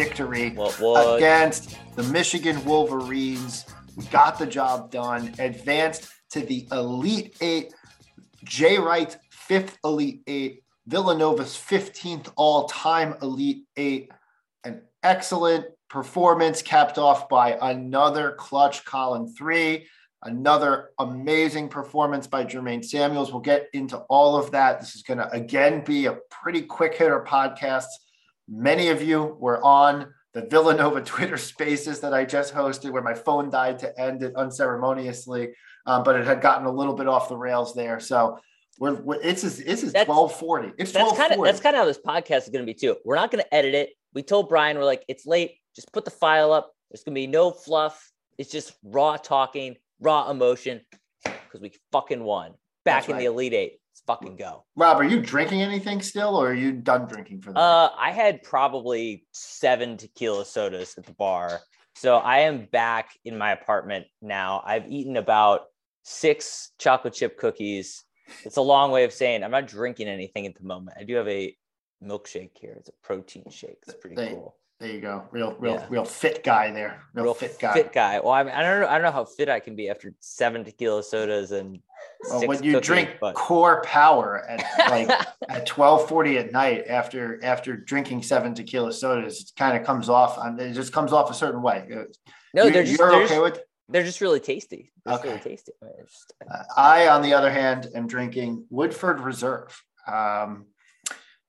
[0.00, 1.16] victory What, what?
[1.16, 3.66] against the Michigan Wolverines.
[3.96, 7.74] We got the job done, advanced to the Elite Eight.
[8.50, 10.64] Jay Wright's fifth Elite Eight.
[10.88, 14.10] Villanova's 15th all time Elite Eight.
[14.64, 19.86] An excellent performance capped off by another clutch Collin three.
[20.24, 23.30] Another amazing performance by Jermaine Samuels.
[23.30, 24.80] We'll get into all of that.
[24.80, 27.86] This is going to again be a pretty quick hitter podcast.
[28.48, 33.14] Many of you were on the Villanova Twitter spaces that I just hosted, where my
[33.14, 35.50] phone died to end it unceremoniously,
[35.86, 38.00] um, but it had gotten a little bit off the rails there.
[38.00, 38.38] So
[38.78, 40.72] we're, we're it's it's is twelve forty.
[40.78, 42.96] It's twelve kind of that's kind of how this podcast is going to be too.
[43.04, 43.90] We're not going to edit it.
[44.14, 45.56] We told Brian we're like it's late.
[45.74, 46.72] Just put the file up.
[46.90, 48.10] There's going to be no fluff.
[48.38, 50.80] It's just raw talking, raw emotion
[51.24, 52.54] because we fucking won.
[52.84, 53.26] Back in the.
[53.26, 53.79] Elite Eight.
[54.10, 54.64] Fucking go.
[54.74, 57.58] Rob, are you drinking anything still, or are you done drinking for the?
[57.60, 61.60] Uh, I had probably seven tequila sodas at the bar.
[61.94, 64.62] So I am back in my apartment now.
[64.66, 65.62] I've eaten about
[66.02, 68.04] six chocolate chip cookies.
[68.44, 70.96] It's a long way of saying I'm not drinking anything at the moment.
[70.98, 71.54] I do have a
[72.02, 72.74] milkshake here.
[72.78, 73.78] It's a protein shake.
[73.86, 74.56] It's pretty They- cool.
[74.80, 75.28] There you go.
[75.30, 75.86] Real, real, Yeah.
[75.90, 77.02] real fit guy there.
[77.12, 77.74] Real, Real fit guy.
[77.74, 78.18] Fit guy.
[78.18, 78.88] Well, I mean, I don't know.
[78.88, 81.80] I don't know how fit I can be after seven tequila sodas and
[82.28, 85.08] Well, when you cookies, drink but core power at like
[85.48, 90.08] at twelve forty at night after after drinking seven tequila sodas, it kind of comes
[90.08, 90.36] off.
[90.38, 91.88] um, It just comes off a certain way.
[91.90, 92.02] Uh,
[92.52, 93.60] no, you, they're just you're they're, okay just, with.
[93.88, 94.92] they're just really tasty.
[95.06, 95.28] They're Okay.
[95.28, 95.72] really tasty.
[95.82, 99.82] I just- Uh, I, on the other hand, am drinking Woodford Reserve.
[100.06, 100.66] Um,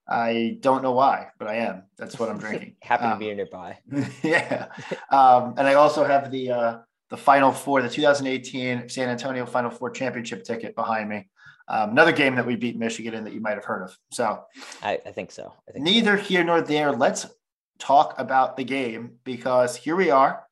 [0.07, 1.83] I don't know why, but I am.
[1.97, 2.75] That's what I'm drinking.
[2.81, 3.77] happen to Um, be nearby.
[4.23, 4.67] yeah.
[5.09, 6.77] Um, and I also have the uh,
[7.11, 11.27] the Final Four, the 2018 San Antonio Final Four championship ticket behind me.
[11.67, 13.95] Um, another game that we beat Michigan in that you might have heard of.
[14.11, 14.43] So
[14.81, 15.53] I, I think so.
[15.67, 16.91] I think neither here nor there.
[16.91, 17.27] Let's
[17.79, 20.43] talk about the game because here we are.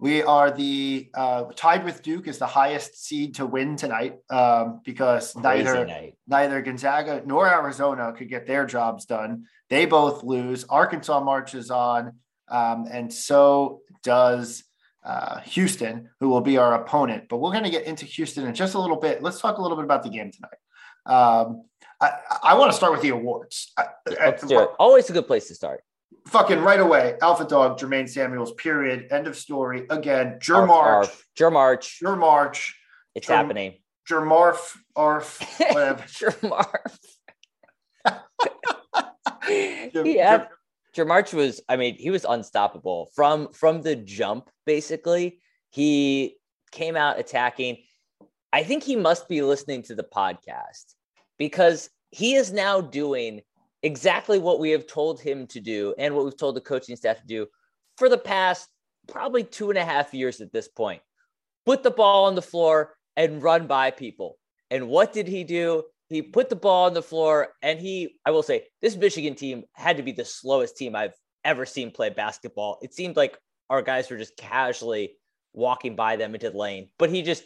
[0.00, 4.80] We are the uh, tied with Duke is the highest seed to win tonight um,
[4.84, 6.14] because Crazy neither night.
[6.26, 9.44] neither Gonzaga nor Arizona could get their jobs done.
[9.68, 10.64] They both lose.
[10.64, 12.12] Arkansas marches on,
[12.48, 14.62] um, and so does
[15.08, 17.24] uh, Houston, who will be our opponent.
[17.28, 19.22] But we're going to get into Houston in just a little bit.
[19.22, 20.58] Let's talk a little bit about the game tonight.
[21.06, 21.64] Um,
[22.00, 22.10] I,
[22.44, 23.72] I want to start with the awards.
[23.76, 24.68] I- Let's I- do it.
[24.78, 25.82] Always a good place to start.
[26.26, 28.52] Fucking right away, Alpha Dog, Jermaine Samuels.
[28.52, 29.08] Period.
[29.10, 29.86] End of story.
[29.88, 31.24] Again, Arf, Jermarch, arf.
[31.38, 32.02] Jermarch.
[32.04, 32.72] Jermarch,
[33.14, 33.78] It's happening.
[34.08, 35.40] Jermarf, Arf,
[35.72, 36.04] whatever.
[39.92, 40.46] Jer- yeah.
[40.96, 45.40] Jermarch was, I mean, he was unstoppable from from the jump, basically.
[45.70, 46.36] He
[46.70, 47.78] came out attacking.
[48.52, 50.94] I think he must be listening to the podcast
[51.38, 53.42] because he is now doing
[53.82, 57.20] exactly what we have told him to do and what we've told the coaching staff
[57.20, 57.46] to do
[57.96, 58.68] for the past
[59.08, 61.02] probably two and a half years at this point.
[61.66, 64.38] Put the ball on the floor and run by people.
[64.70, 65.84] And what did he do?
[66.08, 69.64] He put the ball on the floor and he, I will say, this Michigan team
[69.72, 71.14] had to be the slowest team I've
[71.44, 72.78] ever seen play basketball.
[72.82, 73.38] It seemed like
[73.68, 75.16] our guys were just casually
[75.52, 77.44] walking by them into the lane, but he just,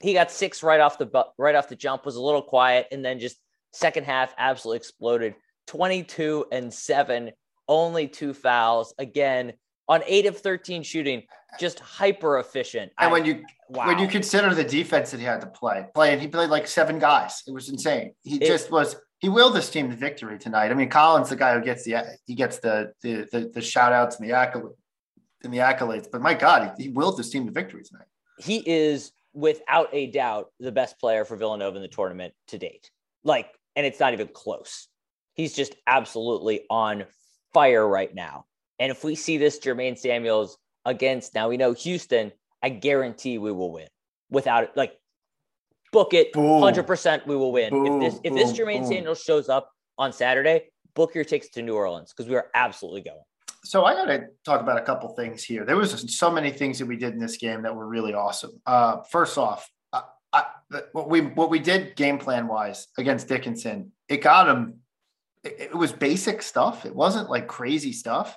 [0.00, 3.04] he got six right off the right off the jump was a little quiet and
[3.04, 3.36] then just
[3.72, 5.34] second half absolutely exploded
[5.66, 7.30] 22 and 7
[7.68, 9.52] only two fouls again
[9.88, 11.22] on 8 of 13 shooting
[11.60, 15.40] just hyper efficient And when you wow when you consider the defense that he had
[15.42, 17.42] to play, play, and he played like seven guys.
[17.46, 18.12] It was insane.
[18.22, 18.96] He It- just was.
[19.20, 20.70] He willed this team to victory tonight.
[20.70, 23.92] I mean, Collins, the guy who gets the he gets the the the, the shout
[23.92, 24.74] outs and the accolades
[25.44, 26.10] and the accolades.
[26.10, 28.06] But my God, he, he willed this team to victory tonight.
[28.38, 32.90] he is without a doubt the best player for Villanova in the tournament to date.
[33.22, 34.88] Like, and it's not even close.
[35.34, 37.04] He's just absolutely on
[37.52, 38.44] fire right now.
[38.78, 42.32] And if we see this Jermaine Samuels against now we know Houston,
[42.62, 43.88] I guarantee we will win
[44.30, 44.70] without it.
[44.74, 44.98] Like,
[45.92, 47.70] book it, hundred percent, we will win.
[47.70, 48.88] Boom, if this if this Jermaine boom.
[48.88, 53.02] Samuels shows up on Saturday, book your tickets to New Orleans because we are absolutely
[53.02, 53.22] going.
[53.64, 55.64] So I got to talk about a couple things here.
[55.64, 58.60] There was so many things that we did in this game that were really awesome.
[58.66, 60.44] Uh, first off, I, I,
[60.92, 64.80] what we what we did game plan wise against Dickinson, it got him.
[65.42, 66.84] It, it was basic stuff.
[66.84, 68.36] It wasn't like crazy stuff.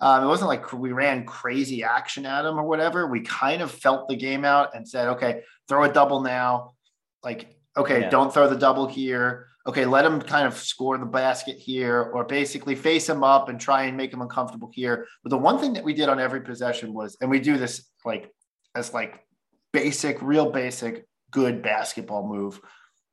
[0.00, 3.06] Um, it wasn't like we ran crazy action at him or whatever.
[3.06, 6.74] We kind of felt the game out and said, okay, throw a double now.
[7.22, 8.10] Like okay, Yeah.
[8.10, 9.48] don't throw the double here.
[9.66, 13.58] Okay, let him kind of score the basket here, or basically face him up and
[13.60, 15.06] try and make him uncomfortable here.
[15.24, 17.84] But the one thing that we did on every possession was, and we do this
[18.04, 18.30] like
[18.76, 19.26] as like
[19.72, 22.60] basic, real basic, good basketball move.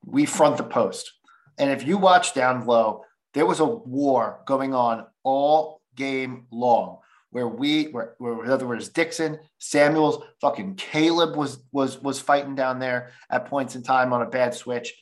[0.06, 1.12] We front the post.
[1.58, 3.04] And if you watch down low,
[3.34, 6.98] there was a war going on all game long
[7.34, 12.56] where we where, where in other words Dixon, Samuels, fucking Caleb was was was fighting
[12.56, 14.94] down there at points in time on a bad switch.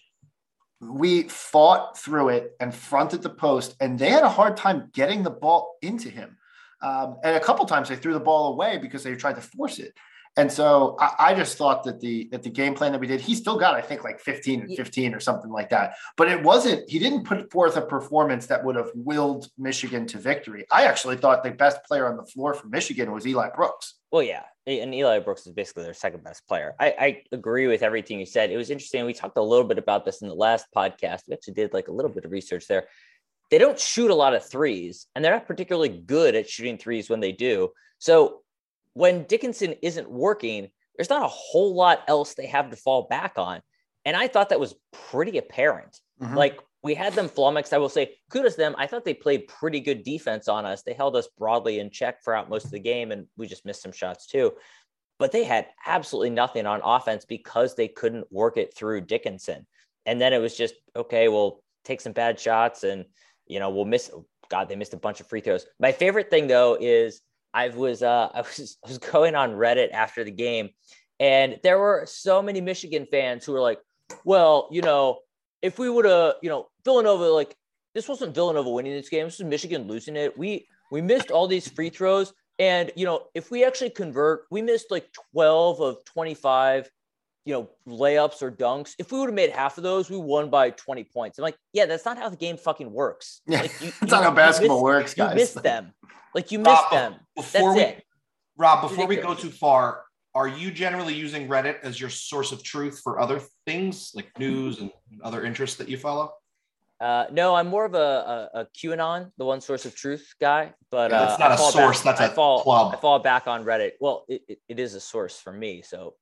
[0.79, 5.21] We fought through it and fronted the post, and they had a hard time getting
[5.21, 6.38] the ball into him.
[6.81, 9.77] Um, and a couple times they threw the ball away because they tried to force
[9.77, 9.93] it.
[10.37, 13.19] And so I, I just thought that the that the game plan that we did,
[13.19, 15.95] he still got, I think, like 15 and 15 or something like that.
[16.15, 20.17] But it wasn't, he didn't put forth a performance that would have willed Michigan to
[20.17, 20.65] victory.
[20.71, 23.95] I actually thought the best player on the floor for Michigan was Eli Brooks.
[24.11, 26.75] Well, yeah, and Eli Brooks is basically their second best player.
[26.79, 28.51] I, I agree with everything you said.
[28.51, 29.05] It was interesting.
[29.05, 31.21] We talked a little bit about this in the last podcast.
[31.27, 32.87] We actually did like a little bit of research there.
[33.49, 37.09] They don't shoot a lot of threes, and they're not particularly good at shooting threes
[37.09, 37.71] when they do.
[37.99, 38.41] So
[38.93, 43.33] when Dickinson isn't working, there's not a whole lot else they have to fall back
[43.38, 43.61] on.
[44.05, 45.99] And I thought that was pretty apparent.
[46.21, 46.35] Mhm.
[46.35, 47.73] Like we had them flummoxed.
[47.73, 48.75] I will say kudos to them.
[48.77, 50.81] I thought they played pretty good defense on us.
[50.81, 53.83] They held us broadly in check throughout most of the game, and we just missed
[53.83, 54.53] some shots too.
[55.19, 59.67] But they had absolutely nothing on offense because they couldn't work it through Dickinson.
[60.07, 61.27] And then it was just okay.
[61.27, 63.05] We'll take some bad shots, and
[63.45, 64.11] you know we'll miss.
[64.49, 65.65] God, they missed a bunch of free throws.
[65.79, 67.21] My favorite thing though is
[67.53, 70.69] I was uh, I was I was going on Reddit after the game,
[71.19, 73.80] and there were so many Michigan fans who were like,
[74.25, 75.19] "Well, you know,
[75.62, 77.56] if we would have, you know, Villanova like
[77.94, 79.25] this wasn't Villanova winning this game.
[79.25, 80.38] This was Michigan losing it.
[80.38, 84.62] We we missed all these free throws, and you know, if we actually convert, we
[84.62, 86.89] missed like twelve of twenty five.
[87.44, 88.94] You know, layups or dunks.
[89.00, 91.39] If we would have made half of those, we won by 20 points.
[91.39, 93.42] I'm like, yeah, that's not how the game fucking works.
[93.48, 95.36] Yeah, Like, you, That's not how basketball missed- works, You guys.
[95.36, 95.92] missed them.
[96.33, 97.15] Like you Rob, missed them.
[97.35, 98.03] Before That's we, it.
[98.57, 102.63] Rob, before we go too far, are you generally using Reddit as your source of
[102.63, 104.91] truth for other things like news and
[105.23, 106.33] other interests that you follow?
[107.01, 110.73] Uh, no, I'm more of a, a, a QAnon, the one source of truth guy.
[110.91, 112.93] But Yeah, uh, that's not I a source, back- that's I a fall, club.
[112.93, 113.93] I fall back on Reddit.
[113.99, 115.81] Well, it, it, it is a source for me.
[115.81, 116.13] So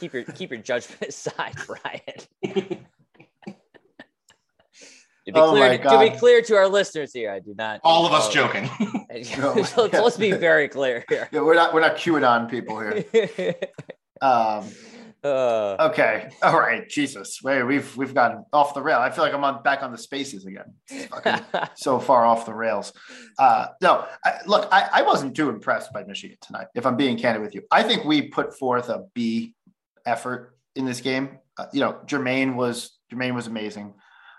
[0.00, 2.80] keep your keep your judgment aside, Brian.
[5.26, 7.80] To be, Oh clear, to be clear to our listeners here, I do not.
[7.82, 8.68] All of us joking.
[8.80, 9.22] Oh my
[9.62, 10.04] so God.
[10.04, 11.28] let's be very clear here.
[11.32, 13.54] Yeah, we're not we're not QAnon people here.
[14.20, 14.70] Um,
[15.24, 18.98] uh, okay, all right, Jesus, wait, we've we've gotten off the rail.
[18.98, 20.74] I feel like I'm on back on the spaces again.
[21.08, 21.40] Fucking
[21.76, 22.92] so far off the rails.
[23.38, 26.66] Uh, no, I, look, I, I wasn't too impressed by Michigan tonight.
[26.74, 29.54] If I'm being candid with you, I think we put forth a B
[30.04, 31.38] effort in this game.
[31.56, 33.94] Uh, you know, Jermaine was Jermaine was amazing.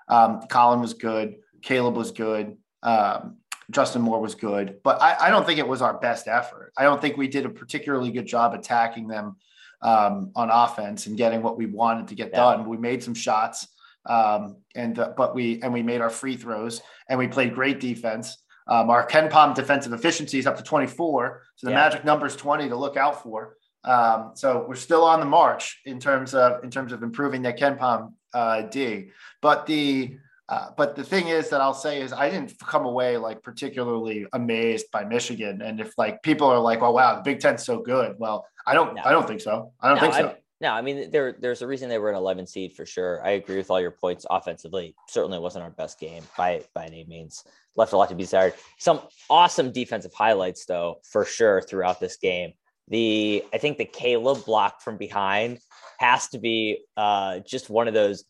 [0.07, 1.35] Um, Collin was good.
[1.61, 2.57] Caleb was good.
[2.83, 3.37] Um,
[3.71, 6.71] Justin Moore was good, but I, I don't think it was our best effort.
[6.77, 9.37] I don't think we did a particularly good job attacking them
[9.81, 12.37] um, on offense and getting what we wanted to get Yeah.
[12.57, 12.69] done.
[12.69, 13.67] We made some shots,
[14.05, 17.79] um, and uh, but we and we made our free throws and we played great
[17.79, 18.37] defense.
[18.67, 21.77] Um, our KenPom defensive efficiency is up to 24, so the Yeah.
[21.77, 23.57] magic number is 20 to look out for.
[23.83, 27.57] Um, so we're still on the march in terms of in terms of improving that
[27.59, 29.09] KenPom uh, D.
[29.41, 33.17] But the uh, but the thing is that I'll say is I didn't come away
[33.17, 35.63] like particularly amazed by Michigan.
[35.63, 38.75] And if like people are like, "Oh wow, the Big Ten's so good," well, I
[38.75, 39.01] don't No.
[39.03, 39.71] I don't think so.
[39.81, 40.27] I don't no, think so.
[40.27, 43.21] I'm- no, I mean there there's a reason they were an 11 seed for sure.
[43.25, 44.95] I agree with all your points offensively.
[45.09, 47.43] Certainly wasn't our best game by by any means.
[47.75, 48.53] Left a lot to be desired.
[48.79, 52.53] Some awesome defensive highlights though, for sure throughout this game.
[52.87, 55.59] The I think the Caleb block from behind
[55.99, 58.25] has to be uh, just one of those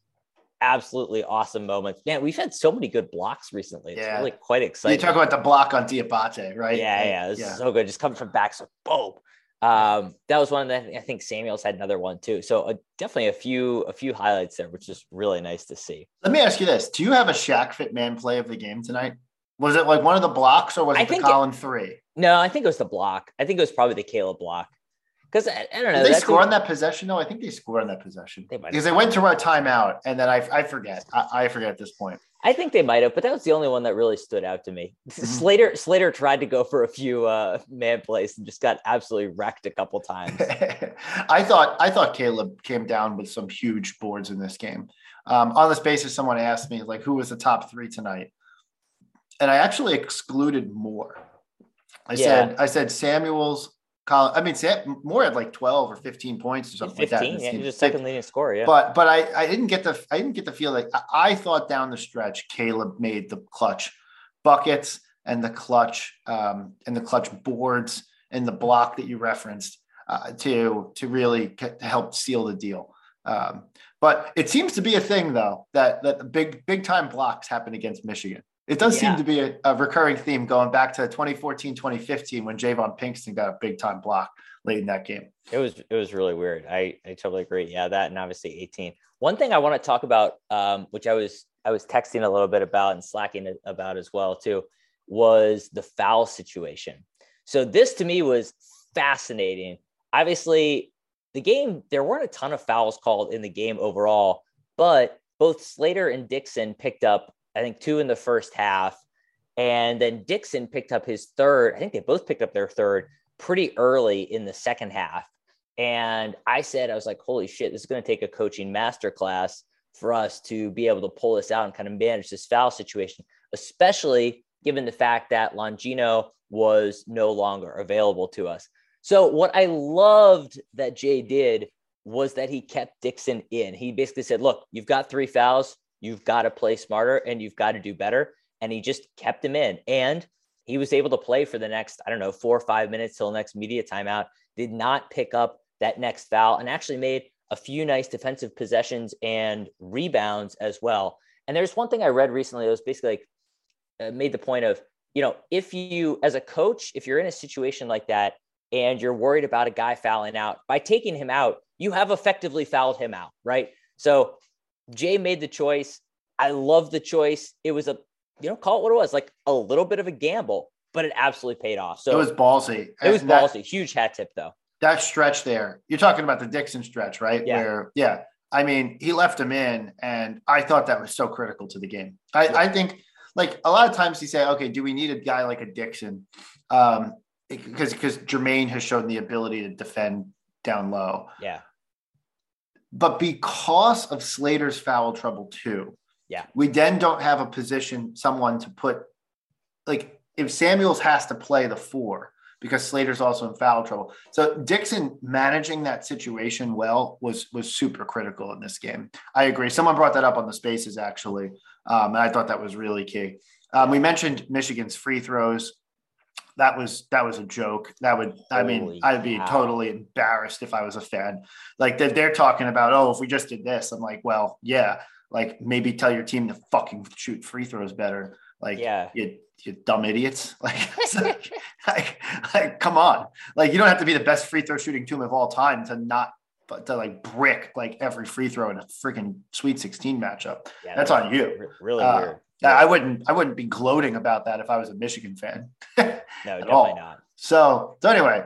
[0.62, 2.02] absolutely awesome moments.
[2.06, 3.94] Man, we've had so many good blocks recently.
[3.94, 4.18] It's Yeah.
[4.18, 4.98] really quite exciting.
[5.00, 6.78] you talk about the block on Diabate, right?
[6.78, 7.88] Yeah, yeah, this is so good.
[7.88, 9.14] Just coming from back, so boom.
[9.62, 12.42] Um, that was one that I think Samuels had another one too.
[12.42, 16.08] So uh, definitely a few a few highlights there, which is really nice to see.
[16.24, 18.58] Let me ask you this: Do you have a Shaq Fit Man play of the
[18.58, 19.14] game tonight?
[19.58, 21.52] Was it like one of the blocks, or was I it the think it- Collin
[21.52, 22.00] three?
[22.16, 23.32] No, I think it was the block.
[23.40, 24.68] I think it was probably the Caleb block
[25.36, 26.04] because I, I don't know.
[26.04, 27.10] Did they score a- on that possession?
[27.10, 27.20] though.
[27.20, 30.00] I think they scored on that possession They might because they went to our timeout,
[30.06, 31.04] and then I, I forget.
[31.12, 32.22] I, I forget at this point.
[32.42, 34.63] I think they might have, but that was the only one that really stood out
[34.65, 34.94] to me.
[35.10, 35.25] Mm-hmm.
[35.25, 39.34] Slater Slater tried to go for a few uh, man plays and just got absolutely
[39.36, 40.39] wrecked a couple times.
[41.30, 44.88] I thought I thought Caleb came down with some huge boards in this game.
[45.27, 48.32] Um, on this basis, someone asked me like, who was the top three tonight,
[49.42, 51.27] and I actually excluded Moore.
[52.08, 52.18] I Yeah.
[52.24, 53.75] said I said Samuel's,
[54.06, 54.34] college.
[54.36, 57.44] I mean, Sam Moore had like 12 or 15 points or something 15, like that.
[57.44, 58.56] yeah, he was second leading scorer.
[58.56, 61.02] Yeah, But but I I didn't get the I didn't get the feel like I,
[61.14, 63.92] I thought down the stretch Caleb made the clutch
[64.44, 69.80] buckets and the clutch um, and the clutch boards and the block that you referenced
[70.08, 72.94] uh, to to really to help seal the deal.
[73.26, 73.64] Um,
[74.02, 77.74] but it seems to be a thing though that that big big time blocks happen
[77.74, 78.44] against Michigan.
[78.68, 79.16] It does Yeah.
[79.16, 83.36] seem to be a, a recurring theme going back to 2014, 2015 when JayVaughn Pinkston
[83.36, 84.32] got a big time block
[84.64, 85.30] late in that game.
[85.52, 86.66] it was it was really weird.
[86.68, 87.66] I I totally agree.
[87.72, 88.94] Yeah, that and obviously 18.
[89.20, 92.30] One thing I want to talk about, um, which I was I was texting a
[92.30, 94.64] little bit about and slacking about as well too,
[95.08, 97.06] was the foul situation.
[97.46, 98.54] So this to me was
[98.96, 99.78] fascinating.
[100.12, 100.92] Obviously,
[101.36, 104.42] the game there weren't a ton of fouls called in the game overall,
[104.78, 108.98] but both Slater and Dixon picked up I think two in the first half,
[109.58, 111.76] and then Dixon picked up his third.
[111.76, 113.08] I think they both picked up their third
[113.38, 115.24] pretty early in the second half.
[115.78, 118.74] And I said, I was like, holy shit, this is going to take a coaching
[118.74, 119.62] masterclass
[119.94, 122.72] for us to be able to pull this out and kind of manage this foul
[122.72, 128.68] situation, especially given the fact that Longino was no longer available to us.
[129.02, 131.68] So, what I loved that Jay did
[132.06, 133.74] was that he kept Dixon in.
[133.74, 137.56] He basically said, look, you've got three fouls, you've got to play smarter and you've
[137.56, 138.34] got to do better.
[138.62, 139.80] And he just kept him in.
[139.88, 140.25] And
[140.66, 143.18] he was able to play for the next, I don't know, four or five minutes
[143.18, 144.25] till next media timeout,
[144.58, 149.14] did not pick up that next foul, and actually made a few nice defensive possessions
[149.22, 151.20] and rebounds as well.
[151.48, 153.28] And there's one thing I read recently that was basically like,
[154.00, 154.82] uh, made the point of,
[155.14, 158.34] you know, if you, as a coach, if you're in a situation like that
[158.72, 162.66] and you're worried about a guy fouling out, by taking him out, you have effectively
[162.66, 163.70] fouled him out, right?
[163.98, 164.38] So
[164.94, 166.00] Jay made the choice.
[166.38, 167.54] I love the choice.
[167.63, 167.98] It was a,
[168.42, 171.06] you know, call it what it was, like a little bit of a gamble, but
[171.06, 172.00] it absolutely paid off.
[172.01, 172.89] So it was ballsy.
[173.01, 173.62] it was that- ballsy.
[173.63, 174.51] Huge hat tip though.
[174.82, 177.46] that stretch there, you're talking about the Dixon stretch, right?
[177.48, 177.58] Yeah.
[177.58, 181.68] Where, yeah, I mean, he left him in, and I thought that was so critical
[181.70, 182.18] to the game.
[182.34, 182.58] I, Yeah.
[182.58, 183.01] I think,
[183.36, 185.65] like a lot of times, you say, okay, do we need a guy like a
[185.65, 186.27] Dixon?
[186.70, 187.13] Um,
[187.50, 190.27] because because Jermaine has shown the ability to defend
[190.63, 191.62] down low, Yeah.
[192.96, 195.98] But because of Slater's foul trouble too,
[196.30, 196.46] Yeah.
[196.56, 199.04] we then don't have a position someone to put
[199.86, 204.14] like if Samuels has to play the four because Slater's also in foul trouble.
[204.32, 209.12] So Dixon managing that situation well was was super critical in this game.
[209.36, 209.70] I agree.
[209.70, 211.48] Someone brought that up on the spaces actually,
[211.86, 213.38] um, and I thought that was really key.
[213.74, 215.74] Um, we mentioned Michigan's free throws.
[216.58, 217.94] That was that was a joke.
[218.02, 219.46] That would I mean Holy I'd be cow.
[219.46, 221.44] totally embarrassed if I was a fan.
[221.80, 225.02] Like they're, they're talking about oh if we just did this I'm like well yeah
[225.32, 228.38] like maybe tell your team to fucking shoot free throws better.
[228.62, 229.10] Like Yeah.
[229.14, 230.56] you you dumb idiots.
[230.62, 231.52] Like, like,
[231.88, 232.22] like,
[232.54, 233.28] like, come on.
[233.56, 235.86] Like, you don't have to be the best free throw shooting team of all time
[235.88, 236.32] to not,
[236.68, 240.68] but to like brick like every free throw in a freaking Sweet 16 matchup.
[240.84, 241.56] Yeah, That's that on you.
[241.60, 242.40] re- Really Uh, weird.
[242.64, 245.70] I wouldn't, I wouldn't be gloating about that if I was a Michigan fan.
[246.46, 246.96] No, definitely all.
[246.96, 247.22] not.
[247.38, 248.46] So, so anyway,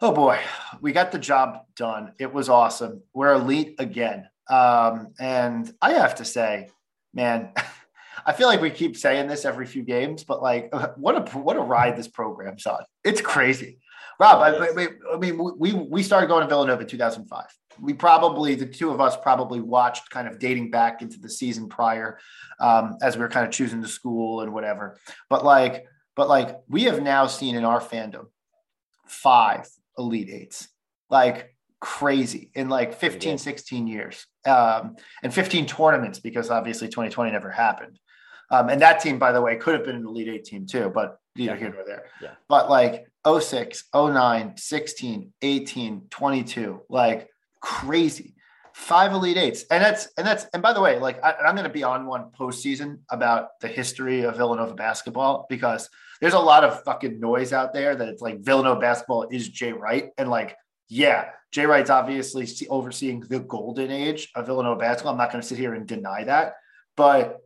[0.00, 0.38] oh boy,
[0.80, 2.12] we got the job done.
[2.18, 3.02] It was awesome.
[3.14, 4.28] We're elite again.
[4.48, 6.68] Um, and I have to say,
[7.14, 7.52] man,
[8.26, 11.56] I feel like we keep saying this every few games, but like, what a what
[11.56, 12.80] a ride this program's on.
[13.04, 13.78] It's crazy.
[14.20, 17.44] Rob, I, I, I mean, we we started going to Villanova in 2005.
[17.80, 21.70] We probably the two of us probably watched kind of dating back into the season
[21.70, 22.18] prior,
[22.60, 24.98] um, as we were kind of choosing the school and whatever.
[25.30, 25.86] But like,
[26.16, 28.26] but like, we have now seen in our fandom
[29.06, 30.68] five elite eights,
[31.08, 33.40] like crazy in like 15, did.
[33.40, 37.98] 16 years, um, and 15 tournaments because obviously 2020 never happened.
[38.50, 40.90] Um, and that team, by the way, could have been an elite eight team too,
[40.94, 42.04] but neither here nor there.
[42.20, 42.32] Yeah.
[42.48, 47.28] But like 06, 09, 16, 18, 22, like
[47.60, 48.34] crazy.
[48.72, 49.64] Five elite eights.
[49.70, 52.06] And that's, and that's, and by the way, like I, I'm going to be on
[52.06, 57.52] one postseason about the history of Villanova basketball because there's a lot of fucking noise
[57.52, 60.10] out there that it's like Villanova basketball is Jay Wright.
[60.16, 60.56] And like,
[60.88, 65.12] yeah, Jay Wright's obviously overseeing the golden age of Villanova basketball.
[65.12, 66.54] I'm not going to sit here and deny that.
[66.96, 67.40] But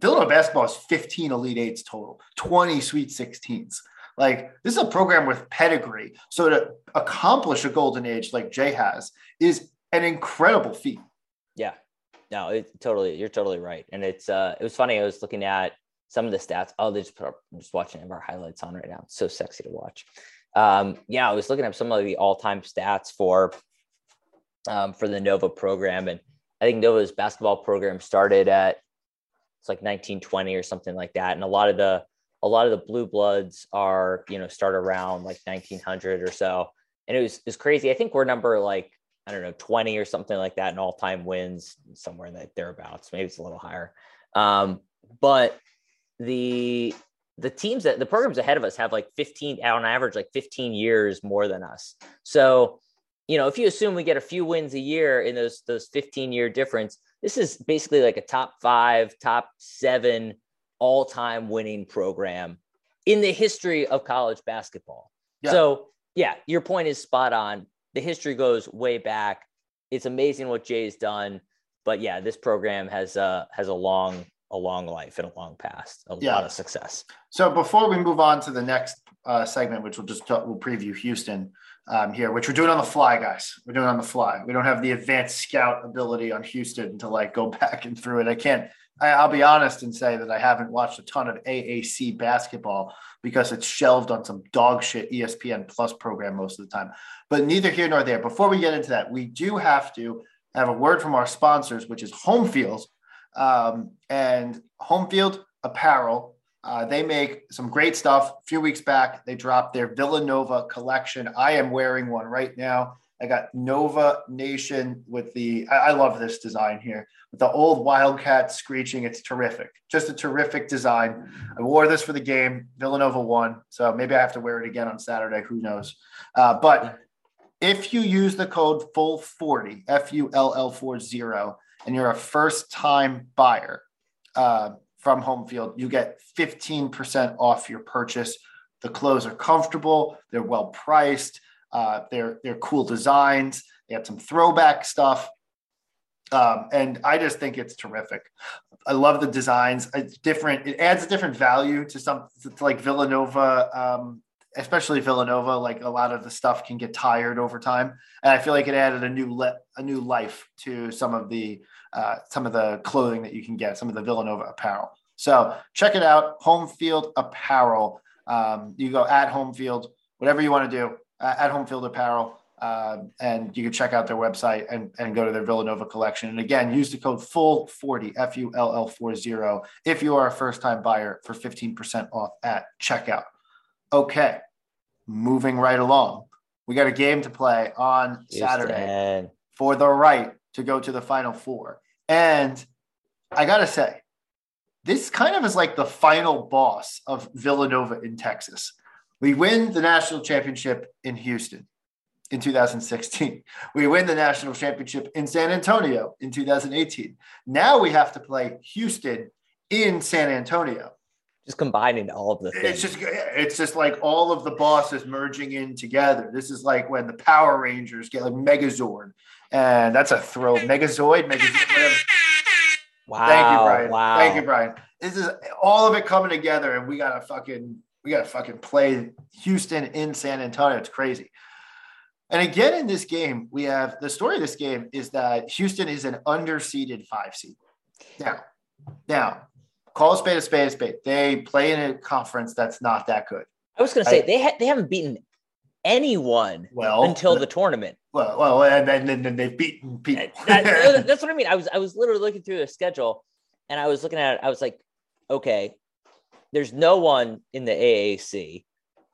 [0.00, 3.78] Villanova basketball is 15 Elite Eights total, 20 Sweet 16s.
[4.16, 6.14] Like this is a program with pedigree.
[6.30, 11.00] So to accomplish a golden age like Jay has is an incredible feat.
[11.54, 11.74] Yeah.
[12.30, 13.84] No, it totally, you're totally right.
[13.92, 14.98] And it's, uh, it was funny.
[14.98, 15.72] I was looking at
[16.08, 16.72] some of the stats.
[16.78, 19.04] Oh, they just put up, I'm just watching of our highlights on right now.
[19.08, 20.04] So sexy to watch.
[20.54, 23.52] Um, yeah, I was looking up some of the all time stats for,
[24.68, 26.08] um, for the Nova program.
[26.08, 26.20] And
[26.60, 28.78] I think Nova's basketball program started at,
[29.60, 31.34] it's like 1920 or something like that.
[31.34, 32.04] And a lot of the,
[32.42, 36.68] a lot of the blue bloods are, you know, start around like 1900 or so.
[37.08, 37.90] And it was, it's crazy.
[37.90, 38.90] I think we're number like,
[39.26, 42.54] I don't know, 20 or something like that in all time wins somewhere in that
[42.54, 43.10] thereabouts.
[43.12, 43.92] Maybe it's a little higher.
[44.34, 44.80] Um,
[45.20, 45.58] but
[46.18, 46.94] the,
[47.38, 50.72] the teams that the programs ahead of us have like 15 on average, like 15
[50.72, 51.94] years more than us.
[52.22, 52.80] So,
[53.28, 55.88] you know, if you assume we get a few wins a year in those, those
[55.92, 60.34] 15 year difference, this is basically like a top five, top seven
[60.78, 62.58] all time winning program
[63.04, 65.10] in the history of college basketball.
[65.42, 65.52] Yeah.
[65.52, 67.66] So, yeah, your point is spot on.
[67.94, 69.42] The history goes way back.
[69.90, 71.40] It's amazing what Jay's done,
[71.84, 75.56] but yeah, this program has uh has a long a long life and a long
[75.58, 76.34] past, a yeah.
[76.34, 77.04] lot of success.
[77.30, 80.58] So before we move on to the next uh, segment, which we'll just talk, we'll
[80.58, 81.52] preview Houston
[81.88, 83.54] um, here, which we're doing on the fly, guys.
[83.66, 84.42] We're doing on the fly.
[84.46, 88.20] We don't have the advanced scout ability on Houston to like go back and through
[88.20, 88.28] it.
[88.28, 88.70] I can't.
[89.00, 92.94] I, will be honest and say that I haven't watched a ton of AAC basketball
[93.22, 96.92] because it's shelved on some dog shit ESPN Plus program most of the time.
[97.28, 98.20] But neither here nor there.
[98.20, 100.22] Before we get into that, we do have to
[100.54, 102.88] have a word from our sponsors, which is Home Fields
[103.36, 106.35] um, and Home Field Apparel
[106.66, 108.30] uh, they make some great stuff.
[108.30, 111.30] A few weeks back, they dropped their Villanova collection.
[111.36, 112.96] I am wearing one right now.
[113.22, 117.84] I got Nova Nation with the, I, I love this design here with the old
[117.84, 119.04] Wildcat screeching.
[119.04, 119.70] It's terrific.
[119.90, 121.30] Just a terrific design.
[121.56, 122.68] I wore this for the game.
[122.78, 123.62] Villanova won.
[123.68, 125.42] So maybe I have to wear it again on Saturday.
[125.48, 125.96] Who knows?
[126.34, 126.98] Uh, but
[127.60, 131.20] if you use the code FULL40, F U L L 40,
[131.86, 133.82] and you're a first time buyer,
[134.34, 134.70] uh,
[135.06, 138.36] from home field, you get 15% off your purchase.
[138.82, 144.18] The clothes are comfortable, they're well priced, uh, they're, they're cool designs, they have some
[144.18, 145.28] throwback stuff.
[146.32, 148.22] Um, and I just think it's terrific.
[148.84, 149.88] I love the designs.
[149.94, 150.66] It's different.
[150.66, 154.22] It adds a different value to some to like Villanova, um,
[154.56, 155.56] especially Villanova.
[155.56, 158.66] Like a lot of the stuff can get tired over time, and I feel like
[158.66, 162.52] it added a new le- a new life to some of the uh, some of
[162.52, 164.90] the clothing that you can get, some of the Villanova apparel.
[165.16, 168.00] So check it out, Home Field Apparel.
[168.26, 171.84] Um, you go at Home Field, whatever you want to do uh, at Home Field
[171.84, 172.38] Apparel.
[172.58, 176.30] Uh, and you can check out their website and, and go to their Villanova collection.
[176.30, 180.30] And again, use the code FULL40, F U L L 40, if you are a
[180.30, 183.24] first time buyer for 15% off at checkout.
[183.92, 184.38] Okay,
[185.06, 186.24] moving right along.
[186.66, 191.02] We got a game to play on Saturday for the right to go to the
[191.02, 191.80] Final Four.
[192.08, 192.64] And
[193.30, 194.00] I got to say,
[194.86, 198.72] this kind of is like the final boss of Villanova in Texas.
[199.20, 201.66] We win the national championship in Houston
[202.30, 203.42] in 2016.
[203.74, 207.16] We win the national championship in San Antonio in 2018.
[207.46, 209.30] Now we have to play Houston
[209.70, 210.92] in San Antonio.
[211.46, 212.64] Just combining all of the things.
[212.64, 216.30] It's just it's just like all of the bosses merging in together.
[216.32, 219.12] This is like when the Power Rangers get like Megazord,
[219.52, 220.56] and that's a throw.
[220.56, 221.94] Megazoid, Megazoid, whatever.
[223.06, 223.26] Wow.
[223.28, 223.90] Thank you, Brian.
[223.90, 224.18] Wow.
[224.18, 224.74] Thank you, Brian.
[225.00, 225.28] This is
[225.62, 229.10] all of it coming together, and we gotta fucking we gotta fucking play
[229.42, 230.78] Houston in San Antonio.
[230.78, 231.30] It's crazy.
[232.30, 235.88] And again, in this game, we have the story of this game is that Houston
[235.88, 237.54] is an underseeded five seed.
[238.18, 238.40] Now,
[239.08, 239.42] now,
[239.94, 240.94] call a spade a spade a spade.
[241.04, 243.44] They play in a conference that's not that good.
[243.78, 245.18] I was going to say I, they ha- they haven't beaten
[245.86, 247.96] anyone well until the tournament.
[248.12, 250.26] Well, well, and then, then, they've beaten people.
[250.46, 251.46] that, that's what I mean.
[251.46, 253.24] I was I was literally looking through the schedule,
[253.70, 254.40] and I was looking at it.
[254.42, 254.78] I was like,
[255.30, 255.74] okay,
[256.52, 258.64] there's no one in the AAC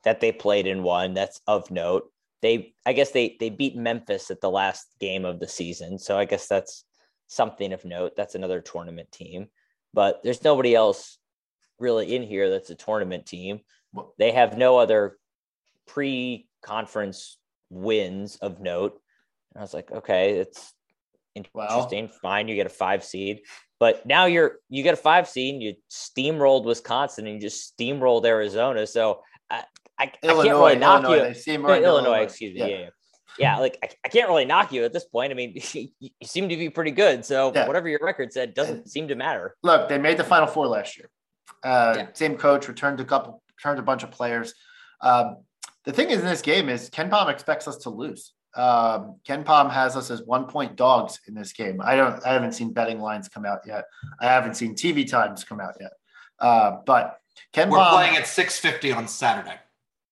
[0.03, 2.09] that they played in one that's of note.
[2.41, 6.17] They, I guess they they beat Memphis at the last game of the season, so
[6.17, 6.83] I guess that's
[7.27, 8.13] something of note.
[8.17, 9.47] That's another tournament team,
[9.93, 11.17] but there's nobody else
[11.79, 13.61] really in here that's a tournament team.
[14.17, 15.17] They have no other
[16.63, 17.37] pre-conference
[17.69, 18.99] wins of note.
[19.53, 20.73] And I was like, okay, it's
[21.35, 22.09] interesting.
[22.21, 23.41] Fine, you get a five seed.
[23.79, 27.77] But now you're you get a five seed, and you steamrolled Wisconsin, and you just
[27.77, 28.87] steamrolled Arizona.
[28.87, 29.63] So I,
[29.99, 31.53] I, I can't really knock Illinois, you.
[31.53, 32.59] Illinois, Illinois, excuse me.
[32.59, 32.89] Yeah, yeah.
[33.37, 33.57] yeah.
[33.57, 35.31] like I, I, can't really knock you at this point.
[35.31, 37.25] I mean, you, you seem to be pretty good.
[37.25, 37.67] So yeah.
[37.67, 39.55] whatever your record said doesn't seem to matter.
[39.63, 41.09] Look, they made the Final Four last year.
[41.61, 42.07] Uh, yeah.
[42.13, 44.53] Same coach returned a couple, returned a bunch of players.
[45.01, 45.37] Um,
[45.85, 49.95] the thing is in this game is KenPom expects us to lose um, KenPom has
[49.95, 51.81] us as one point dogs in this game.
[51.81, 53.85] I don't, I haven't seen betting lines come out yet.
[54.19, 55.91] I haven't seen TV times come out yet.
[56.39, 57.19] Uh, but
[57.53, 59.55] KenPom, we're playing at 650 on Saturday.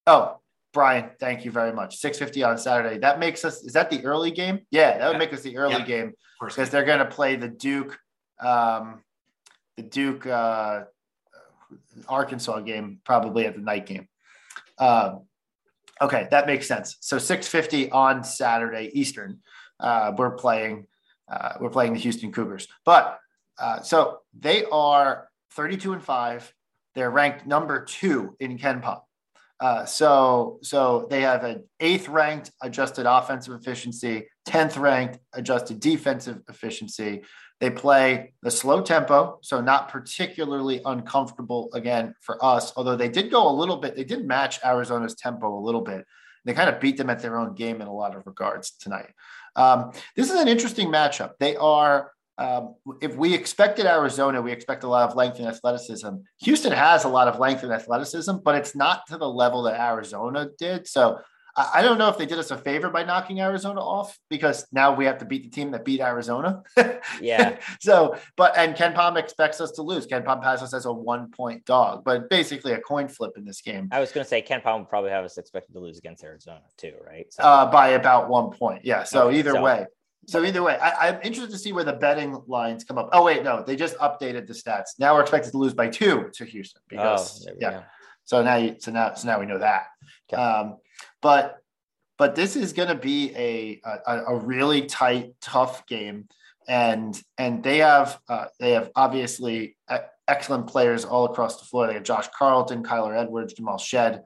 [0.08, 0.40] Oh,
[0.72, 1.96] Brian, thank you very much.
[1.96, 2.98] 650 on Saturday.
[2.98, 4.60] That makes us, is that the early game?
[4.70, 5.18] Yeah, that would yeah.
[5.18, 5.84] make us the early yeah.
[5.84, 7.96] game because they're going to play the Duke,
[8.40, 9.02] um,
[9.76, 10.84] the Duke, uh,
[12.08, 14.08] Arkansas game probably at the night game.
[14.78, 15.26] Um,
[16.02, 16.96] okay, that makes sense.
[17.00, 19.38] So 6:50 on Saturday Eastern,
[19.80, 20.86] uh, we're playing
[21.30, 22.68] uh, we're playing the Houston Cougars.
[22.84, 23.18] But
[23.58, 26.52] uh, so they are 32 and five.
[26.94, 29.00] They're ranked number two in KenPom.
[29.60, 36.40] Uh, so, so they have an eighth ranked adjusted offensive efficiency, 10th ranked adjusted defensive
[36.48, 37.22] efficiency.
[37.62, 43.30] They play the slow tempo, so not particularly uncomfortable again for us, although they did
[43.30, 46.04] go a little bit, they did match Arizona's tempo a little bit.
[46.44, 49.10] They kind of beat them at their own game in a lot of regards tonight.
[49.54, 51.34] Um, this is an interesting matchup.
[51.38, 56.08] They are um, if we expected Arizona, we expect a lot of length and athleticism.
[56.40, 59.78] Houston has a lot of length and athleticism, but it's not to the level that
[59.78, 60.88] Arizona did.
[60.88, 61.20] So
[61.56, 64.94] I, don't know if they did us a favor by knocking Arizona off because now
[64.94, 66.62] we have to beat the team that beat Arizona.
[67.20, 67.58] yeah.
[67.80, 70.06] so, but and KenPom expects us to lose.
[70.06, 73.60] KenPom has us as a one point dog, but basically a coin flip in this
[73.60, 73.88] game.
[73.92, 76.62] I was going to say KenPom would probably have us expected to lose against Arizona
[76.78, 77.30] too, right?
[77.32, 77.42] So.
[77.42, 78.84] Uh, by about one point.
[78.84, 79.02] Yeah.
[79.04, 79.86] So okay, either so, way.
[80.28, 83.10] So either way, I, am interested to see where the betting lines come up.
[83.12, 84.90] Oh wait, no, they just updated the stats.
[84.98, 87.70] Now we're expected to lose by two to Houston because oh, yeah.
[87.70, 87.82] Go.
[88.24, 89.86] So now you so now so now we know that.
[90.32, 90.40] Okay.
[90.40, 90.76] Um,
[91.22, 91.58] but
[92.18, 96.28] but this is going to be a, a, a really tight, tough game,
[96.68, 99.76] and and they have uh, they have obviously
[100.28, 101.86] excellent players all across the floor.
[101.86, 104.22] They have Josh Carlton, Kyler Edwards, Jamal Shead.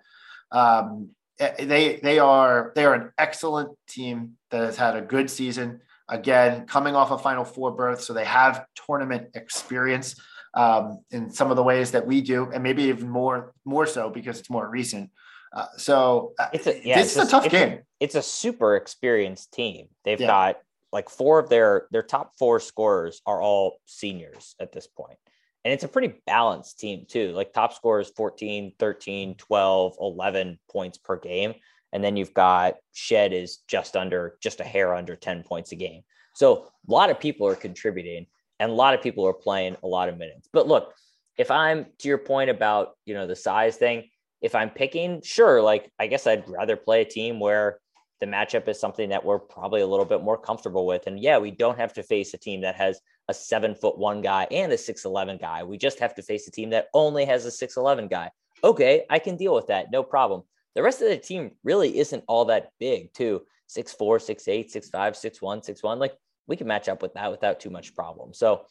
[0.51, 5.31] Um, eh, they they are they are an excellent team that has had a good
[5.31, 10.21] season again, coming off a Final Four berth, so they have tournament experience
[10.55, 14.11] um, in some of the ways that we do, and maybe even more more so
[14.11, 15.11] because it's more recent.
[15.53, 17.73] Uh, so uh, it's a, yeah, this is a, a tough it's game.
[17.73, 19.89] A, it's a super experienced team.
[20.05, 20.27] They've yeah.
[20.27, 20.57] got
[20.93, 25.19] like four of their their top four scorers are all seniors at this point.
[25.65, 27.33] And it's a pretty balanced team too.
[27.33, 31.55] Like top scorers 14, 13, 12, 11 points per game.
[31.93, 35.77] And then you've got Shead is just under, just a hair under 10 points a
[35.77, 36.03] game.
[36.35, 38.27] So a lot of people are contributing
[38.61, 40.49] and a lot of people are playing a lot of minutes.
[40.53, 40.95] But look,
[41.37, 44.09] if I'm to your point about, you know, the size thing,
[44.41, 47.81] if I'm picking, sure, like I guess I'd rather play a team where
[48.21, 51.07] the matchup is something that we're probably a little bit more comfortable with.
[51.07, 54.23] And yeah, we don't have to face a team that has a seven foot one
[54.23, 55.63] guy and a 6'11 guy.
[55.65, 58.31] We just have to face a team that only has a 6'11 guy.
[58.65, 59.91] Okay, I can deal with that.
[59.91, 60.43] No problem.
[60.75, 63.43] The rest of the team really isn't all that big, too.
[63.67, 65.99] Six four, six eight, six five, six one, six one.
[65.99, 66.15] Like
[66.47, 68.33] we can match up with that without too much problem.
[68.33, 68.63] So,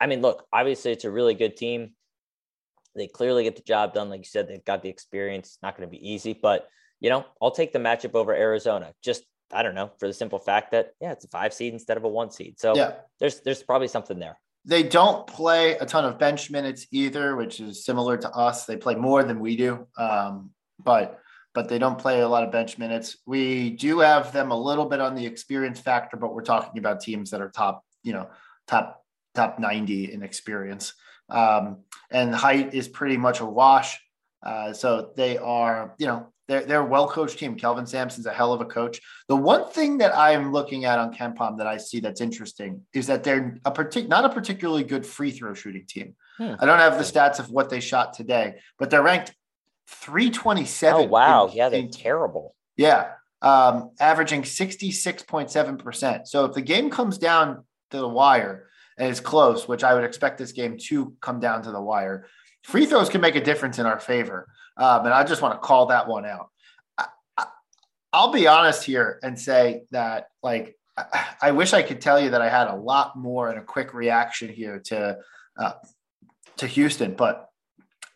[0.00, 1.92] I mean, look, obviously it's a really good team.
[2.96, 4.10] They clearly get the job done.
[4.10, 5.48] Like you said, they've got the experience.
[5.48, 6.68] It's not going to be easy, but
[7.00, 8.92] you know, I'll take the matchup over Arizona.
[9.02, 11.96] Just I don't know, for the simple fact that yeah, it's a five seed instead
[11.96, 12.58] of a one seed.
[12.58, 12.92] So yeah.
[13.20, 14.38] there's there's probably something there.
[14.64, 18.64] They don't play a ton of bench minutes either, which is similar to us.
[18.64, 19.86] They play more than we do.
[19.96, 20.50] Um,
[20.82, 21.20] but
[21.54, 23.16] but they don't play a lot of bench minutes.
[23.24, 27.00] We do have them a little bit on the experience factor, but we're talking about
[27.00, 28.28] teams that are top, you know,
[28.66, 29.02] top
[29.34, 30.92] top 90 in experience.
[31.28, 31.78] Um,
[32.10, 33.98] and height is pretty much a wash.
[34.42, 37.56] Uh, so they are, you know, they're, they're a well coached team.
[37.56, 39.00] Kelvin Sampson's a hell of a coach.
[39.28, 43.08] The one thing that I'm looking at on KenPom that I see that's interesting is
[43.08, 46.14] that they're a partic- not a particularly good free throw shooting team.
[46.38, 46.54] Hmm.
[46.58, 49.34] I don't have the stats of what they shot today, but they're ranked
[49.88, 51.00] 327.
[51.00, 51.46] Oh, wow.
[51.46, 52.54] In, yeah, they're in, terrible.
[52.76, 53.08] Yeah.
[53.42, 56.26] Um, averaging 66.7%.
[56.26, 60.04] So if the game comes down to the wire and it's close, which I would
[60.04, 62.26] expect this game to come down to the wire,
[62.64, 64.48] free throws can make a difference in our favor.
[64.76, 66.48] Um, and I just want to call that one out.
[66.98, 67.46] I,
[68.12, 72.30] will be honest here and say that, like, I, I, wish I could tell you
[72.30, 75.18] that I had a lot more and a quick reaction here to
[75.58, 75.72] uh,
[76.56, 77.50] to Houston, but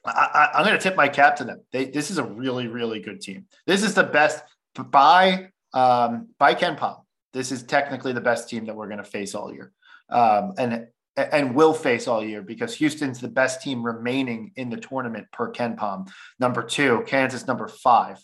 [0.04, 1.60] I, am going to tip my cap to them.
[1.72, 3.46] They, this is a really, really good team.
[3.66, 4.42] This is the best
[4.74, 7.00] by um, by KenPom.
[7.32, 9.72] This is technically the best team that we're going to face all year,
[10.10, 14.76] um, and and will face all year because Houston's the best team remaining in the
[14.76, 16.10] tournament per KenPom.
[16.38, 18.18] Number two, Kansas number five,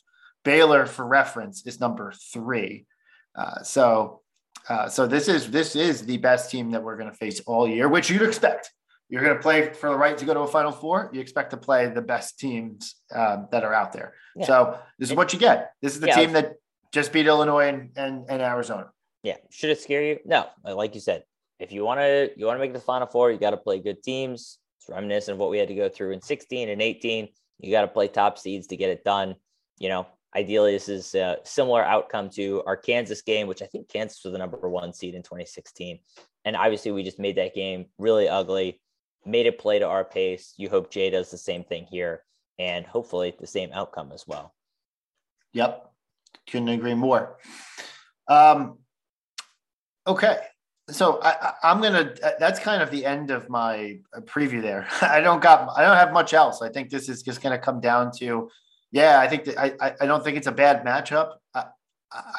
[0.44, 2.86] Baylor for reference is number three.
[3.34, 4.22] Uh, so
[4.68, 7.68] uh, so this is this is the best team that we're going to face all
[7.68, 8.70] year, which you'd expect
[9.08, 11.10] you're going to play for the right to go to a Final Four.
[11.12, 14.14] You expect to play the best teams um, that are out there.
[14.34, 14.46] Yeah.
[14.46, 15.72] So this is what you get.
[15.80, 16.54] This is the yeah, team that
[16.92, 18.90] just beat Illinois and, and, and Arizona.
[19.22, 19.36] Yeah.
[19.50, 20.18] Should it scare you?
[20.24, 20.46] No.
[20.64, 21.22] Like you said,
[21.58, 23.78] if you want to you want to make the Final Four, you got to play
[23.78, 24.58] good teams.
[24.80, 27.28] It's reminiscent of what we had to go through in 16 and 18.
[27.60, 29.36] You got to play top seeds to get it done.
[29.78, 33.88] You know, ideally, this is a similar outcome to our Kansas game, which I think
[33.88, 35.98] Kansas was the number one seed in 2016.
[36.44, 38.80] And obviously, we just made that game really ugly
[39.26, 40.54] made it play to our pace.
[40.56, 42.22] You hope Jay does the same thing here,
[42.58, 44.54] and hopefully the same outcome as well.
[45.52, 45.90] Yep,
[46.48, 47.38] couldn't agree more.
[48.28, 48.78] Um,
[50.06, 50.38] okay,
[50.90, 52.14] so I, am gonna.
[52.38, 54.86] That's kind of the end of my preview there.
[55.02, 55.76] I don't got.
[55.76, 56.62] I don't have much else.
[56.62, 58.50] I think this is just gonna come down to.
[58.92, 59.94] Yeah, I think that I.
[60.00, 61.34] I don't think it's a bad matchup.
[61.54, 61.64] I,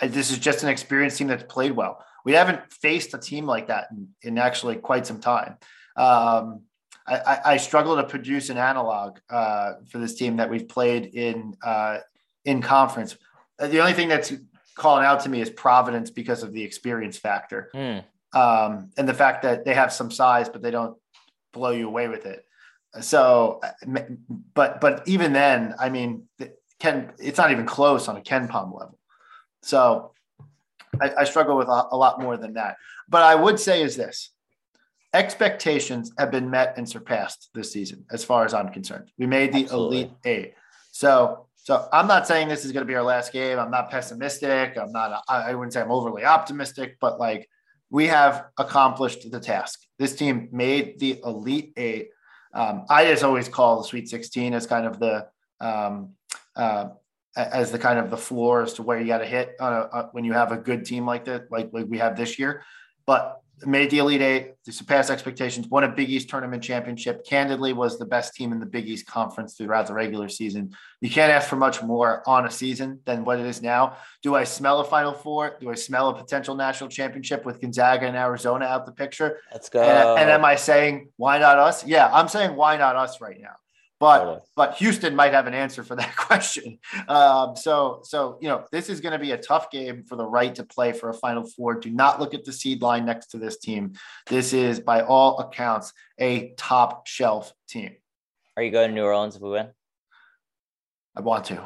[0.01, 2.03] I, this is just an experienced team that's played well.
[2.23, 5.57] We haven't faced a team like that in, in actually quite some time.
[5.97, 6.61] Um,
[7.05, 11.55] I, I, struggle to produce an analog uh, for this team that we've played in
[11.63, 11.99] uh,
[12.45, 13.17] in conference.
[13.59, 14.33] The only thing that's
[14.75, 17.71] calling out to me is Providence because of the experience factor.
[17.73, 20.97] Mm um, and the fact that they have some size, but they don't
[21.53, 22.43] blow you away with it.
[23.01, 23.61] So,
[24.53, 26.23] but but even then, I mean,
[26.79, 28.97] Ken, it's not even close on a KenPom level.
[29.61, 30.13] So,
[31.01, 32.77] I, I struggle with a, a lot more than that.
[33.09, 34.31] But I would say is this:
[35.13, 39.11] expectations have been met and surpassed this season, as far as I'm concerned.
[39.17, 39.97] We made the Absolutely.
[39.97, 40.53] Elite Eight.
[40.91, 43.59] So, so I'm not saying this is going to be our last game.
[43.59, 44.77] I'm not pessimistic.
[44.77, 45.23] I'm not.
[45.27, 47.49] I wouldn't say I'm overly optimistic, but like
[47.89, 49.81] we have accomplished the task.
[49.97, 52.09] This team made the Elite Eight.
[52.53, 55.27] Um, I just always call the Sweet 16 as kind of the
[55.59, 56.13] um,
[56.55, 56.89] uh,
[57.35, 60.09] as the kind of the floor as to where you got to hit a, a,
[60.11, 62.63] when you have a good team like that, like, like we have this year.
[63.05, 67.25] But made the Elite Eight, they surpassed expectations, won a Big East tournament championship.
[67.25, 70.75] Candidly, was the best team in the Big East conference throughout the regular season.
[71.01, 73.97] You can't ask for much more on a season than what it is now.
[74.21, 75.57] Do I smell a Final Four?
[75.59, 79.39] Do I smell a potential national championship with Gonzaga and Arizona out the picture?
[79.51, 79.81] Let's go.
[79.81, 81.85] And, and am I saying why not us?
[81.85, 83.55] Yeah, I'm saying why not us right now.
[83.99, 84.39] But totally.
[84.55, 86.77] but Houston might have an answer for that question.
[87.07, 90.25] Um, so so you know this is going to be a tough game for the
[90.25, 91.75] right to play for a Final Four.
[91.75, 93.93] Do not look at the seed line next to this team.
[94.27, 97.95] This is by all accounts a top shelf team.
[98.55, 99.69] Are you going to New Orleans if we win?
[101.15, 101.61] I want to.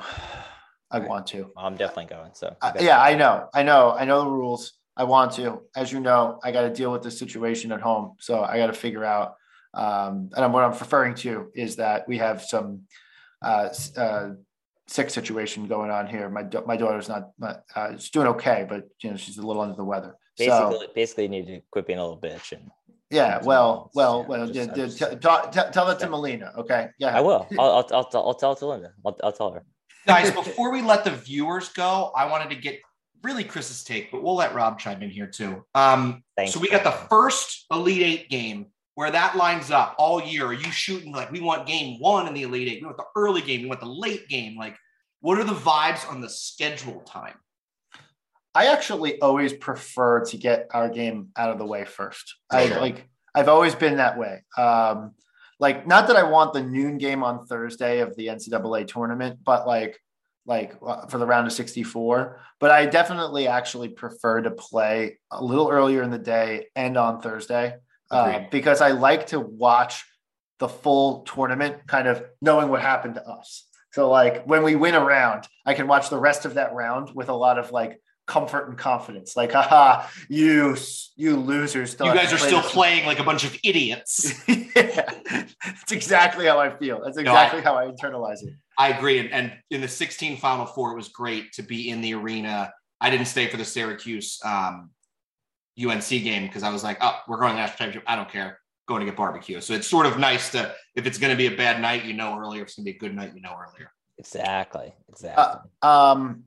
[0.89, 1.09] I right.
[1.09, 1.51] want to.
[1.57, 2.31] I'm definitely going.
[2.33, 4.73] So uh, yeah, I know, I know, I know the rules.
[4.95, 5.61] I want to.
[5.75, 8.67] As you know, I got to deal with the situation at home, so I got
[8.67, 9.35] to figure out
[9.73, 12.81] um, and what I'm referring to is that we have some
[13.41, 14.29] uh, uh,
[14.87, 16.29] sick situation going on here.
[16.29, 19.61] My my daughter's not, not uh, she's doing okay, but you know she's a little
[19.61, 20.15] under the weather.
[20.37, 22.69] Basically, so, basically, need to quit being a little bitch and.
[23.09, 24.47] Yeah, well, well, well.
[24.47, 26.91] Just, just, t- t- tell it to Melina, okay?
[26.97, 27.45] Yeah, I will.
[27.59, 28.93] I'll, I'll, I'll, I'll tell it to Linda.
[29.05, 29.65] I'll, I'll tell her.
[30.07, 32.79] Guys, before we let the viewers go, I wanted to get
[33.21, 35.65] really Chris's take, but we'll let Rob chime in here too.
[35.75, 38.67] Um, Thanks, so we got the first Elite Eight game
[39.01, 40.45] where that lines up all year?
[40.45, 42.81] Are you shooting like we want game one in the Elite Eight?
[42.81, 43.63] We want the early game.
[43.63, 44.55] We want the late game.
[44.55, 44.77] Like,
[45.21, 47.33] what are the vibes on the schedule time?
[48.53, 52.35] I actually always prefer to get our game out of the way first.
[52.51, 54.43] I like I've always been that way.
[54.55, 55.15] Um,
[55.59, 59.65] like not that I want the noon game on Thursday of the NCAA tournament, but
[59.65, 59.97] like
[60.45, 62.39] like uh, for the round of 64.
[62.59, 67.19] But I definitely actually prefer to play a little earlier in the day and on
[67.19, 67.77] Thursday
[68.11, 70.05] uh, because I like to watch
[70.59, 73.65] the full tournament, kind of knowing what happened to us.
[73.93, 77.11] So like when we win a round, I can watch the rest of that round
[77.13, 79.35] with a lot of like comfort and confidence.
[79.35, 80.77] Like, haha, you
[81.15, 81.95] you losers.
[81.99, 84.33] You guys are still playing like a bunch of idiots.
[84.47, 85.11] yeah,
[85.65, 87.01] that's exactly how I feel.
[87.03, 88.53] That's exactly no, I, how I internalize it.
[88.77, 89.19] I agree.
[89.19, 92.71] And, and in the 16 Final Four, it was great to be in the arena.
[93.01, 94.91] I didn't stay for the Syracuse um,
[95.85, 98.03] UNC game because I was like, oh, we're going to national championship.
[98.07, 98.59] I don't care.
[98.87, 99.61] Going to get barbecue.
[99.61, 102.13] So it's sort of nice to, if it's going to be a bad night, you
[102.13, 102.61] know earlier.
[102.61, 103.91] If it's going to be a good night, you know earlier.
[104.17, 104.93] Exactly.
[105.09, 105.61] Exactly.
[105.81, 106.43] Uh, um,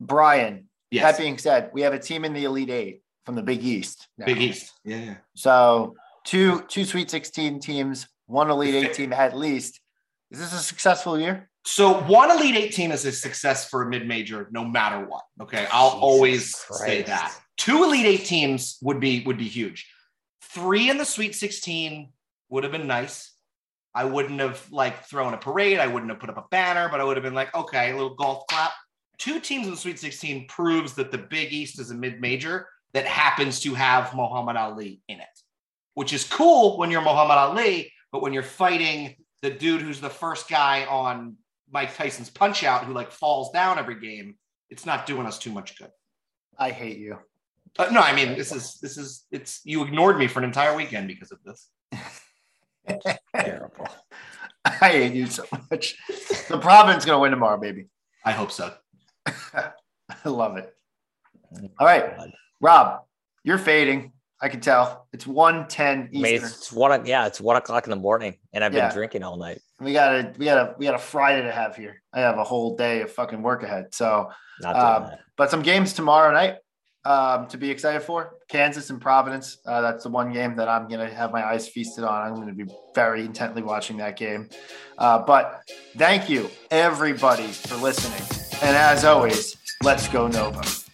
[0.00, 1.04] Brian, yes.
[1.04, 4.08] that being said, we have a team in the Elite Eight from the Big East.
[4.16, 4.26] Now.
[4.26, 4.72] Big East.
[4.84, 5.16] Yeah.
[5.34, 9.80] So two, two Sweet 16 teams, one Elite Eight team at least.
[10.30, 11.48] Is this a successful year?
[11.64, 15.24] So one Elite Eight team is a success for a mid-major, no matter what.
[15.40, 16.82] Okay, I'll Jesus always Christ.
[16.82, 17.38] say that.
[17.58, 19.90] Two Elite Eight teams would be would be huge.
[20.42, 22.10] Three in the Sweet 16
[22.48, 23.34] would have been nice.
[23.94, 25.78] I wouldn't have like thrown a parade.
[25.78, 27.94] I wouldn't have put up a banner, but I would have been like, okay, a
[27.94, 28.72] little golf clap.
[29.18, 33.06] Two teams in the Sweet 16 proves that the Big East is a mid-major that
[33.06, 35.26] happens to have Muhammad Ali in it,
[35.94, 40.08] which is cool when you're Muhammad Ali, but when you're fighting the dude who's the
[40.08, 41.36] first guy on
[41.70, 44.36] Mike Tyson's Punch Out who like falls down every game,
[44.70, 45.90] it's not doing us too much good.
[46.56, 47.18] I hate you.
[47.78, 50.74] Uh, no, I mean this is this is it's you ignored me for an entire
[50.74, 51.68] weekend because of this.
[53.36, 53.88] Terrible.
[54.64, 55.96] I hate you so much.
[56.48, 57.86] The Providence gonna win tomorrow, baby.
[58.24, 58.74] I hope so.
[59.26, 60.74] I love it.
[61.78, 62.12] All right,
[62.60, 63.02] Rob,
[63.44, 64.12] you're fading.
[64.40, 65.08] I can tell.
[65.12, 66.18] It's 110 Eastern.
[66.18, 67.06] I mean, it's one.
[67.06, 68.88] Yeah, it's one o'clock in the morning, and I've Yeah.
[68.88, 69.60] been drinking all night.
[69.80, 72.02] We got a we got a we got a Friday to have here.
[72.12, 73.94] I have a whole day of fucking work ahead.
[73.94, 75.20] So, Not doing Um, that.
[75.36, 76.56] but some games tomorrow night
[77.08, 78.34] um, to be excited for.
[78.48, 79.58] Kansas and Providence.
[79.64, 82.22] Uh, that's the one game that I'm gonna have my eyes feasted on.
[82.22, 84.50] I'm gonna be very intently watching that game.
[84.98, 85.62] Uh, but
[85.96, 88.22] thank you everybody for listening,
[88.62, 90.87] and as always, let's go Nova.